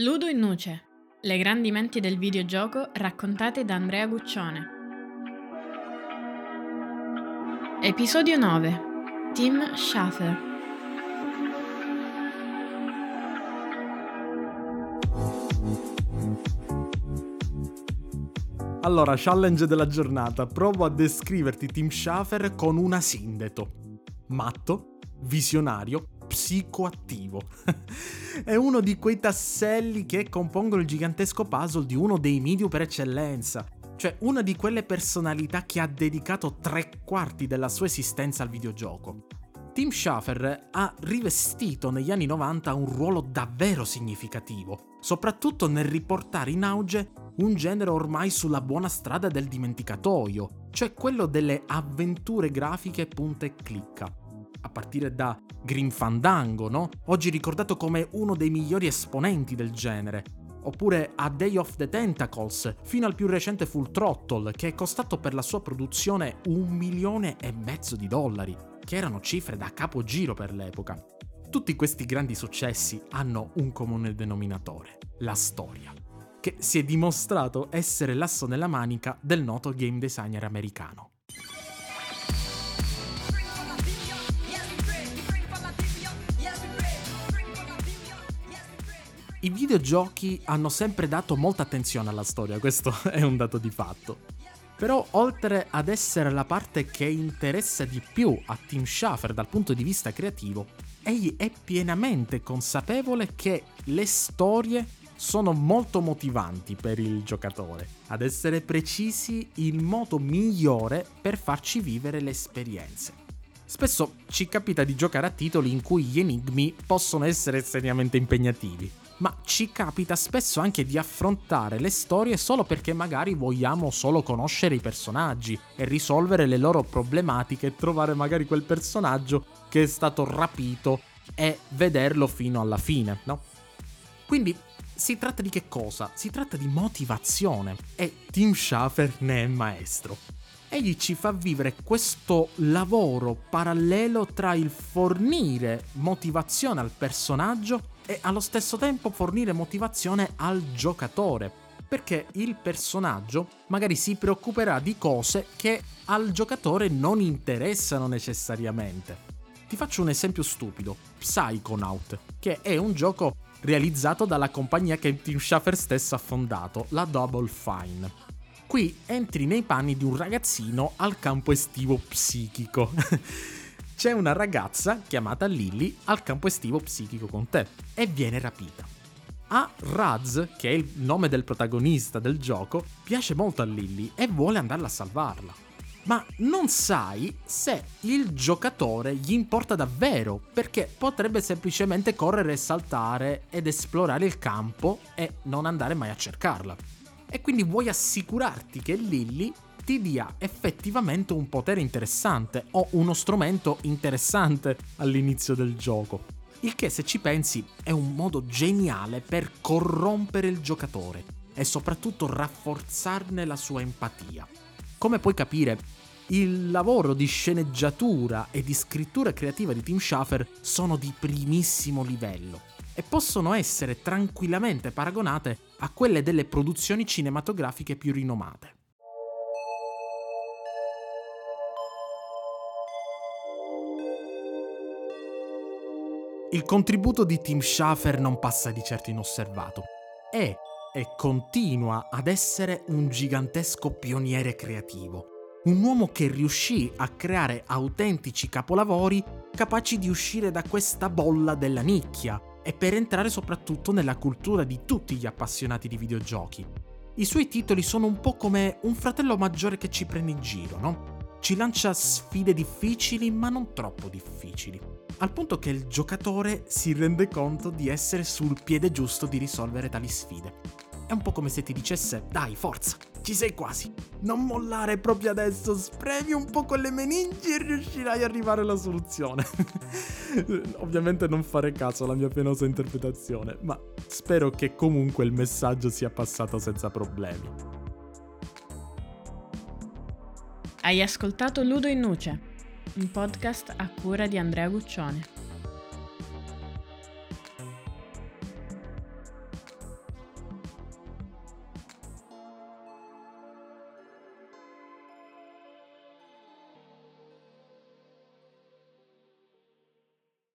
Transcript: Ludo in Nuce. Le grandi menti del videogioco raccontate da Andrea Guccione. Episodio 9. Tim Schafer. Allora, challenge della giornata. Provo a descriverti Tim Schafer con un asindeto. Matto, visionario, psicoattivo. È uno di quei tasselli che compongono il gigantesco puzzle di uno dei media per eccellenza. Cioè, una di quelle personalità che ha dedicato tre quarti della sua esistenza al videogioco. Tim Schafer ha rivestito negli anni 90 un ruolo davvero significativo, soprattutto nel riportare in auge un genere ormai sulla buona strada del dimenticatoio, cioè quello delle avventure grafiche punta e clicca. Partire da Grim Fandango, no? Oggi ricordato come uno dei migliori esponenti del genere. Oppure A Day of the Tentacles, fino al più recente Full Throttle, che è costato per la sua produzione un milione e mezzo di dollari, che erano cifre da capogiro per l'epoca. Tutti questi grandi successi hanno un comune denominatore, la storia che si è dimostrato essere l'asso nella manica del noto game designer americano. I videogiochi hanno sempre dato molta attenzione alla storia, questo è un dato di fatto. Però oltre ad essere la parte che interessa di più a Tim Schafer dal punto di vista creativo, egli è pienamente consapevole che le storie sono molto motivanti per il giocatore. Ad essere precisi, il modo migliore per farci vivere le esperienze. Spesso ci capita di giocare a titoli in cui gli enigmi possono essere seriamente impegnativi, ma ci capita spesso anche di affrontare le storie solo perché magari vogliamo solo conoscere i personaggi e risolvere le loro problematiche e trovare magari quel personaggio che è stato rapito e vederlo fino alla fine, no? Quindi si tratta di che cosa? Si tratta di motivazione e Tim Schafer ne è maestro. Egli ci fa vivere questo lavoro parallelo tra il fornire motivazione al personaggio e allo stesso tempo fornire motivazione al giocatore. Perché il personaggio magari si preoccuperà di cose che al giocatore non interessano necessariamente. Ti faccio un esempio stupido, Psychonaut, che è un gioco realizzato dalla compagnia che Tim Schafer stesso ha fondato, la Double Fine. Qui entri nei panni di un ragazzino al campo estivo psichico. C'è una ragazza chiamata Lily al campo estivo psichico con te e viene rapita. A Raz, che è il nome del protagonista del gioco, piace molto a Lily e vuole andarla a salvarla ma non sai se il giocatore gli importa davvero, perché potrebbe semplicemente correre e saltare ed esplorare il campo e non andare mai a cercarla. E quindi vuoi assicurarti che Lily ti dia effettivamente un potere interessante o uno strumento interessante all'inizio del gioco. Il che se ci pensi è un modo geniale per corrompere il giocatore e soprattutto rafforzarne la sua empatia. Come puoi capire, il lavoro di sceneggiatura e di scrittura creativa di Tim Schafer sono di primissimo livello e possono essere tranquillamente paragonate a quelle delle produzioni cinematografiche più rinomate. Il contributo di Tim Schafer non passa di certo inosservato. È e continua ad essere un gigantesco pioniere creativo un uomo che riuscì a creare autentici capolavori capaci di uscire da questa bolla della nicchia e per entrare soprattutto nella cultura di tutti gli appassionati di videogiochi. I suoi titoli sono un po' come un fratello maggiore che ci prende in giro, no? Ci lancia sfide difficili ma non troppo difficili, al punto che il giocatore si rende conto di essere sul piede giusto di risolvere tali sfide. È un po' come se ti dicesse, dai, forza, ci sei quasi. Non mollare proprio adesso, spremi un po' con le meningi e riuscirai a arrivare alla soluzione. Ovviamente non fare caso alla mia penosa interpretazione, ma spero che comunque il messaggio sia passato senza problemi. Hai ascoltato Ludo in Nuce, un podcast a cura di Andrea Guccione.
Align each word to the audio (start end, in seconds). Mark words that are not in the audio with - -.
Ludo 0.00 0.28
in 0.28 0.38
Nuce. 0.38 0.82
Le 1.22 1.38
grandi 1.38 1.72
menti 1.72 1.98
del 1.98 2.18
videogioco 2.18 2.90
raccontate 2.92 3.64
da 3.64 3.74
Andrea 3.74 4.06
Guccione. 4.06 4.68
Episodio 7.82 8.36
9. 8.36 8.80
Tim 9.34 9.74
Schafer. 9.74 10.38
Allora, 18.82 19.14
challenge 19.16 19.66
della 19.66 19.88
giornata. 19.88 20.46
Provo 20.46 20.84
a 20.84 20.90
descriverti 20.90 21.66
Tim 21.66 21.88
Schafer 21.88 22.54
con 22.54 22.76
un 22.76 22.92
asindeto. 22.92 23.72
Matto, 24.28 24.98
visionario, 25.22 26.17
psicoattivo. 26.28 27.40
È 28.44 28.54
uno 28.54 28.80
di 28.80 28.96
quei 28.98 29.18
tasselli 29.18 30.06
che 30.06 30.28
compongono 30.28 30.82
il 30.82 30.86
gigantesco 30.86 31.44
puzzle 31.44 31.86
di 31.86 31.96
uno 31.96 32.18
dei 32.18 32.38
media 32.38 32.68
per 32.68 32.82
eccellenza. 32.82 33.66
Cioè, 33.96 34.18
una 34.20 34.42
di 34.42 34.54
quelle 34.54 34.84
personalità 34.84 35.66
che 35.66 35.80
ha 35.80 35.88
dedicato 35.88 36.58
tre 36.60 36.88
quarti 37.04 37.48
della 37.48 37.68
sua 37.68 37.86
esistenza 37.86 38.44
al 38.44 38.48
videogioco. 38.48 39.26
Tim 39.72 39.90
Schafer 39.90 40.68
ha 40.70 40.94
rivestito 41.00 41.90
negli 41.90 42.10
anni 42.10 42.26
90 42.26 42.74
un 42.74 42.86
ruolo 42.86 43.20
davvero 43.20 43.84
significativo, 43.84 44.96
soprattutto 45.00 45.68
nel 45.68 45.84
riportare 45.84 46.50
in 46.50 46.64
auge 46.64 47.12
un 47.36 47.54
genere 47.54 47.90
ormai 47.90 48.30
sulla 48.30 48.60
buona 48.60 48.88
strada 48.88 49.28
del 49.28 49.46
dimenticatoio, 49.46 50.66
cioè 50.70 50.92
quello 50.92 51.26
delle 51.26 51.62
avventure 51.66 52.50
grafiche 52.50 53.06
punta 53.06 53.46
e 53.46 53.54
clicca. 53.54 54.12
Partire 54.78 55.12
da 55.12 55.36
Grim 55.64 55.90
Fandango, 55.90 56.68
no? 56.68 56.88
Oggi 57.06 57.30
ricordato 57.30 57.76
come 57.76 58.06
uno 58.12 58.36
dei 58.36 58.48
migliori 58.48 58.86
esponenti 58.86 59.56
del 59.56 59.72
genere. 59.72 60.22
Oppure 60.62 61.14
A 61.16 61.28
Day 61.30 61.56
of 61.56 61.74
the 61.74 61.88
Tentacles, 61.88 62.76
fino 62.84 63.04
al 63.04 63.16
più 63.16 63.26
recente 63.26 63.66
Full 63.66 63.90
Throttle, 63.90 64.52
che 64.52 64.68
è 64.68 64.74
costato 64.76 65.18
per 65.18 65.34
la 65.34 65.42
sua 65.42 65.60
produzione 65.62 66.36
un 66.46 66.68
milione 66.68 67.36
e 67.40 67.50
mezzo 67.50 67.96
di 67.96 68.06
dollari, 68.06 68.56
che 68.84 68.94
erano 68.94 69.18
cifre 69.18 69.56
da 69.56 69.72
capogiro 69.74 70.34
per 70.34 70.54
l'epoca. 70.54 70.96
Tutti 71.50 71.74
questi 71.74 72.04
grandi 72.04 72.36
successi 72.36 73.02
hanno 73.10 73.50
un 73.54 73.72
comune 73.72 74.14
denominatore, 74.14 74.98
la 75.18 75.34
storia 75.34 75.92
che 76.40 76.54
si 76.60 76.78
è 76.78 76.84
dimostrato 76.84 77.66
essere 77.72 78.14
l'asso 78.14 78.46
nella 78.46 78.68
manica 78.68 79.18
del 79.20 79.42
noto 79.42 79.74
game 79.74 79.98
designer 79.98 80.44
americano. 80.44 81.17
I 89.40 89.50
videogiochi 89.50 90.40
hanno 90.46 90.68
sempre 90.68 91.06
dato 91.06 91.36
molta 91.36 91.62
attenzione 91.62 92.08
alla 92.08 92.24
storia, 92.24 92.58
questo 92.58 92.92
è 93.08 93.22
un 93.22 93.36
dato 93.36 93.58
di 93.58 93.70
fatto. 93.70 94.18
Però 94.76 95.04
oltre 95.10 95.68
ad 95.70 95.86
essere 95.86 96.32
la 96.32 96.44
parte 96.44 96.86
che 96.86 97.04
interessa 97.04 97.84
di 97.84 98.02
più 98.12 98.36
a 98.46 98.58
Tim 98.66 98.84
Schafer 98.84 99.32
dal 99.32 99.46
punto 99.46 99.74
di 99.74 99.84
vista 99.84 100.12
creativo, 100.12 100.66
egli 101.04 101.36
è 101.36 101.52
pienamente 101.62 102.42
consapevole 102.42 103.34
che 103.36 103.62
le 103.84 104.06
storie 104.06 104.84
sono 105.14 105.52
molto 105.52 106.00
motivanti 106.00 106.74
per 106.74 106.98
il 106.98 107.22
giocatore. 107.22 107.86
Ad 108.08 108.22
essere 108.22 108.60
precisi, 108.60 109.48
il 109.54 109.80
modo 109.80 110.18
migliore 110.18 111.06
per 111.20 111.38
farci 111.38 111.78
vivere 111.80 112.20
le 112.20 112.30
esperienze. 112.30 113.12
Spesso 113.64 114.14
ci 114.28 114.48
capita 114.48 114.82
di 114.82 114.96
giocare 114.96 115.26
a 115.26 115.30
titoli 115.30 115.70
in 115.70 115.82
cui 115.82 116.02
gli 116.04 116.18
enigmi 116.18 116.74
possono 116.86 117.24
essere 117.24 117.62
seriamente 117.62 118.16
impegnativi, 118.16 118.90
ma 119.18 119.34
ci 119.44 119.70
capita 119.72 120.16
spesso 120.16 120.60
anche 120.60 120.84
di 120.84 120.98
affrontare 120.98 121.78
le 121.78 121.90
storie 121.90 122.36
solo 122.36 122.64
perché 122.64 122.92
magari 122.92 123.34
vogliamo 123.34 123.90
solo 123.90 124.22
conoscere 124.22 124.74
i 124.74 124.80
personaggi 124.80 125.58
e 125.76 125.84
risolvere 125.84 126.46
le 126.46 126.56
loro 126.56 126.82
problematiche 126.82 127.68
e 127.68 127.76
trovare 127.76 128.14
magari 128.14 128.46
quel 128.46 128.62
personaggio 128.62 129.44
che 129.68 129.82
è 129.82 129.86
stato 129.86 130.24
rapito 130.24 131.00
e 131.34 131.58
vederlo 131.70 132.26
fino 132.26 132.60
alla 132.60 132.78
fine, 132.78 133.20
no? 133.24 133.40
Quindi 134.26 134.56
si 134.94 135.16
tratta 135.16 135.42
di 135.42 135.48
che 135.48 135.68
cosa? 135.68 136.10
Si 136.14 136.30
tratta 136.30 136.56
di 136.56 136.66
motivazione 136.66 137.76
e 137.94 138.24
Tim 138.30 138.52
Schafer 138.52 139.14
ne 139.18 139.44
è 139.44 139.46
maestro. 139.46 140.37
Egli 140.70 140.96
ci 140.96 141.14
fa 141.14 141.32
vivere 141.32 141.74
questo 141.82 142.50
lavoro 142.56 143.34
parallelo 143.48 144.26
tra 144.26 144.52
il 144.54 144.68
fornire 144.68 145.84
motivazione 145.92 146.80
al 146.80 146.90
personaggio 146.90 147.96
e 148.04 148.18
allo 148.20 148.40
stesso 148.40 148.76
tempo 148.76 149.10
fornire 149.10 149.52
motivazione 149.52 150.32
al 150.36 150.62
giocatore. 150.74 151.50
Perché 151.88 152.26
il 152.32 152.54
personaggio 152.54 153.48
magari 153.68 153.96
si 153.96 154.16
preoccuperà 154.16 154.78
di 154.78 154.98
cose 154.98 155.46
che 155.56 155.82
al 156.06 156.32
giocatore 156.32 156.88
non 156.88 157.22
interessano 157.22 158.06
necessariamente. 158.06 159.16
Ti 159.66 159.76
faccio 159.76 160.02
un 160.02 160.10
esempio 160.10 160.42
stupido, 160.42 160.96
Psychonaut, 161.18 162.18
che 162.38 162.60
è 162.60 162.76
un 162.76 162.92
gioco 162.92 163.36
realizzato 163.60 164.26
dalla 164.26 164.50
compagnia 164.50 164.96
che 164.96 165.20
Tim 165.22 165.38
Schafer 165.38 165.76
stesso 165.76 166.14
ha 166.14 166.18
fondato, 166.18 166.86
la 166.90 167.04
Double 167.06 167.48
Fine. 167.48 168.27
Qui 168.68 168.98
entri 169.06 169.46
nei 169.46 169.62
panni 169.62 169.96
di 169.96 170.04
un 170.04 170.14
ragazzino 170.14 170.92
al 170.96 171.18
campo 171.18 171.52
estivo 171.52 171.96
psichico. 171.96 172.92
C'è 173.96 174.12
una 174.12 174.34
ragazza 174.34 175.00
chiamata 175.00 175.46
Lily 175.46 175.96
al 176.04 176.22
campo 176.22 176.48
estivo 176.48 176.78
psichico 176.78 177.28
con 177.28 177.48
te 177.48 177.66
e 177.94 178.04
viene 178.04 178.38
rapita. 178.38 178.86
A 179.46 179.70
Raz, 179.74 180.48
che 180.58 180.68
è 180.68 180.72
il 180.72 180.86
nome 180.96 181.30
del 181.30 181.44
protagonista 181.44 182.18
del 182.18 182.38
gioco, 182.38 182.84
piace 183.02 183.34
molto 183.34 183.62
a 183.62 183.64
Lily 183.64 184.12
e 184.14 184.26
vuole 184.26 184.58
andarla 184.58 184.86
a 184.86 184.90
salvarla 184.90 185.66
ma 186.08 186.24
non 186.36 186.68
sai 186.68 187.36
se 187.44 187.84
il 188.00 188.32
giocatore 188.32 189.14
gli 189.14 189.32
importa 189.32 189.74
davvero, 189.74 190.40
perché 190.54 190.90
potrebbe 190.96 191.42
semplicemente 191.42 192.14
correre 192.14 192.52
e 192.52 192.56
saltare 192.56 193.42
ed 193.50 193.66
esplorare 193.66 194.24
il 194.24 194.38
campo 194.38 195.00
e 195.14 195.34
non 195.42 195.66
andare 195.66 195.92
mai 195.92 196.08
a 196.08 196.16
cercarla. 196.16 196.76
E 197.30 197.40
quindi 197.40 197.62
vuoi 197.62 197.88
assicurarti 197.88 198.80
che 198.80 198.94
Lily 198.94 199.52
ti 199.84 200.00
dia 200.00 200.34
effettivamente 200.38 201.32
un 201.32 201.48
potere 201.48 201.80
interessante 201.80 202.66
o 202.72 202.88
uno 202.90 203.14
strumento 203.14 203.78
interessante 203.82 204.76
all'inizio 204.96 205.54
del 205.54 205.76
gioco. 205.76 206.24
Il 206.60 206.74
che 206.74 206.90
se 206.90 207.04
ci 207.04 207.20
pensi 207.20 207.64
è 207.82 207.90
un 207.90 208.14
modo 208.14 208.44
geniale 208.44 209.20
per 209.20 209.50
corrompere 209.60 210.48
il 210.48 210.60
giocatore 210.60 211.24
e 211.54 211.64
soprattutto 211.64 212.26
rafforzarne 212.26 213.44
la 213.44 213.56
sua 213.56 213.80
empatia. 213.80 214.46
Come 214.98 215.18
puoi 215.18 215.34
capire, 215.34 215.78
il 216.28 216.70
lavoro 216.70 217.14
di 217.14 217.26
sceneggiatura 217.26 218.48
e 218.50 218.62
di 218.62 218.74
scrittura 218.74 219.32
creativa 219.32 219.72
di 219.72 219.82
Tim 219.82 219.98
Schafer 219.98 220.46
sono 220.60 220.96
di 220.96 221.12
primissimo 221.18 222.02
livello 222.02 222.60
e 222.92 223.02
possono 223.02 223.54
essere 223.54 224.02
tranquillamente 224.02 224.90
paragonate 224.90 225.58
a 225.78 225.90
quelle 225.92 226.22
delle 226.22 226.44
produzioni 226.44 227.06
cinematografiche 227.06 227.96
più 227.96 228.12
rinomate. 228.12 228.76
Il 236.50 236.62
contributo 236.62 237.24
di 237.24 237.40
Tim 237.40 237.60
Schafer 237.60 238.18
non 238.18 238.38
passa 238.38 238.70
di 238.70 238.82
certo 238.82 239.10
inosservato. 239.10 239.82
È 240.30 240.56
e 240.94 241.06
continua 241.16 242.08
ad 242.10 242.26
essere 242.26 242.84
un 242.88 243.08
gigantesco 243.08 243.90
pioniere 243.90 244.56
creativo 244.56 245.36
un 245.64 245.82
uomo 245.82 246.08
che 246.08 246.28
riuscì 246.28 246.90
a 246.96 247.08
creare 247.08 247.64
autentici 247.66 248.48
capolavori 248.48 249.22
capaci 249.54 249.98
di 249.98 250.08
uscire 250.08 250.50
da 250.50 250.62
questa 250.62 251.10
bolla 251.10 251.54
della 251.54 251.82
nicchia 251.82 252.40
e 252.68 252.74
per 252.74 252.92
entrare 252.92 253.30
soprattutto 253.30 253.92
nella 253.92 254.18
cultura 254.18 254.62
di 254.62 254.80
tutti 254.84 255.16
gli 255.16 255.24
appassionati 255.24 255.88
di 255.88 255.96
videogiochi. 255.96 256.66
I 257.14 257.24
suoi 257.24 257.48
titoli 257.48 257.80
sono 257.80 258.04
un 258.04 258.20
po' 258.20 258.36
come 258.36 258.78
un 258.82 258.94
fratello 258.94 259.38
maggiore 259.38 259.78
che 259.78 259.88
ci 259.88 260.04
prende 260.04 260.32
in 260.32 260.40
giro, 260.42 260.78
no? 260.78 261.38
Ci 261.40 261.56
lancia 261.56 261.94
sfide 261.94 262.52
difficili 262.52 263.30
ma 263.30 263.48
non 263.48 263.72
troppo 263.72 264.10
difficili, 264.10 264.78
al 265.16 265.32
punto 265.32 265.58
che 265.58 265.70
il 265.70 265.86
giocatore 265.86 266.64
si 266.66 266.92
rende 266.92 267.26
conto 267.28 267.70
di 267.70 267.88
essere 267.88 268.22
sul 268.22 268.58
piede 268.62 268.92
giusto 268.92 269.24
di 269.24 269.38
risolvere 269.38 269.88
tali 269.88 270.08
sfide. 270.08 270.60
È 271.06 271.12
un 271.12 271.22
po' 271.22 271.32
come 271.32 271.48
se 271.48 271.62
ti 271.62 271.72
dicesse, 271.72 272.26
dai, 272.30 272.54
forza, 272.54 272.98
ci 273.22 273.34
sei 273.34 273.54
quasi. 273.54 273.92
Non 274.20 274.44
mollare 274.44 274.98
proprio 274.98 275.30
adesso, 275.30 275.76
spremi 275.76 276.32
un 276.32 276.50
po' 276.50 276.64
con 276.64 276.80
le 276.80 276.90
meningi 276.90 277.52
e 277.52 277.58
riuscirai 277.58 278.22
a 278.22 278.26
arrivare 278.26 278.62
alla 278.62 278.76
soluzione. 278.76 279.44
Ovviamente 280.78 281.28
non 281.28 281.42
fare 281.42 281.72
caso 281.72 282.04
alla 282.04 282.14
mia 282.14 282.28
penosa 282.28 282.64
interpretazione, 282.64 283.58
ma 283.62 283.78
spero 284.06 284.50
che 284.50 284.74
comunque 284.74 285.24
il 285.24 285.32
messaggio 285.32 285.90
sia 285.90 286.10
passato 286.10 286.58
senza 286.58 286.90
problemi. 286.90 287.76
Hai 290.80 291.02
ascoltato 291.02 291.62
Ludo 291.62 291.86
in 291.86 292.00
Nuce, 292.00 292.40
un 292.94 293.10
podcast 293.10 293.74
a 293.76 293.88
cura 294.00 294.26
di 294.26 294.38
Andrea 294.38 294.68
Guccione. 294.68 295.47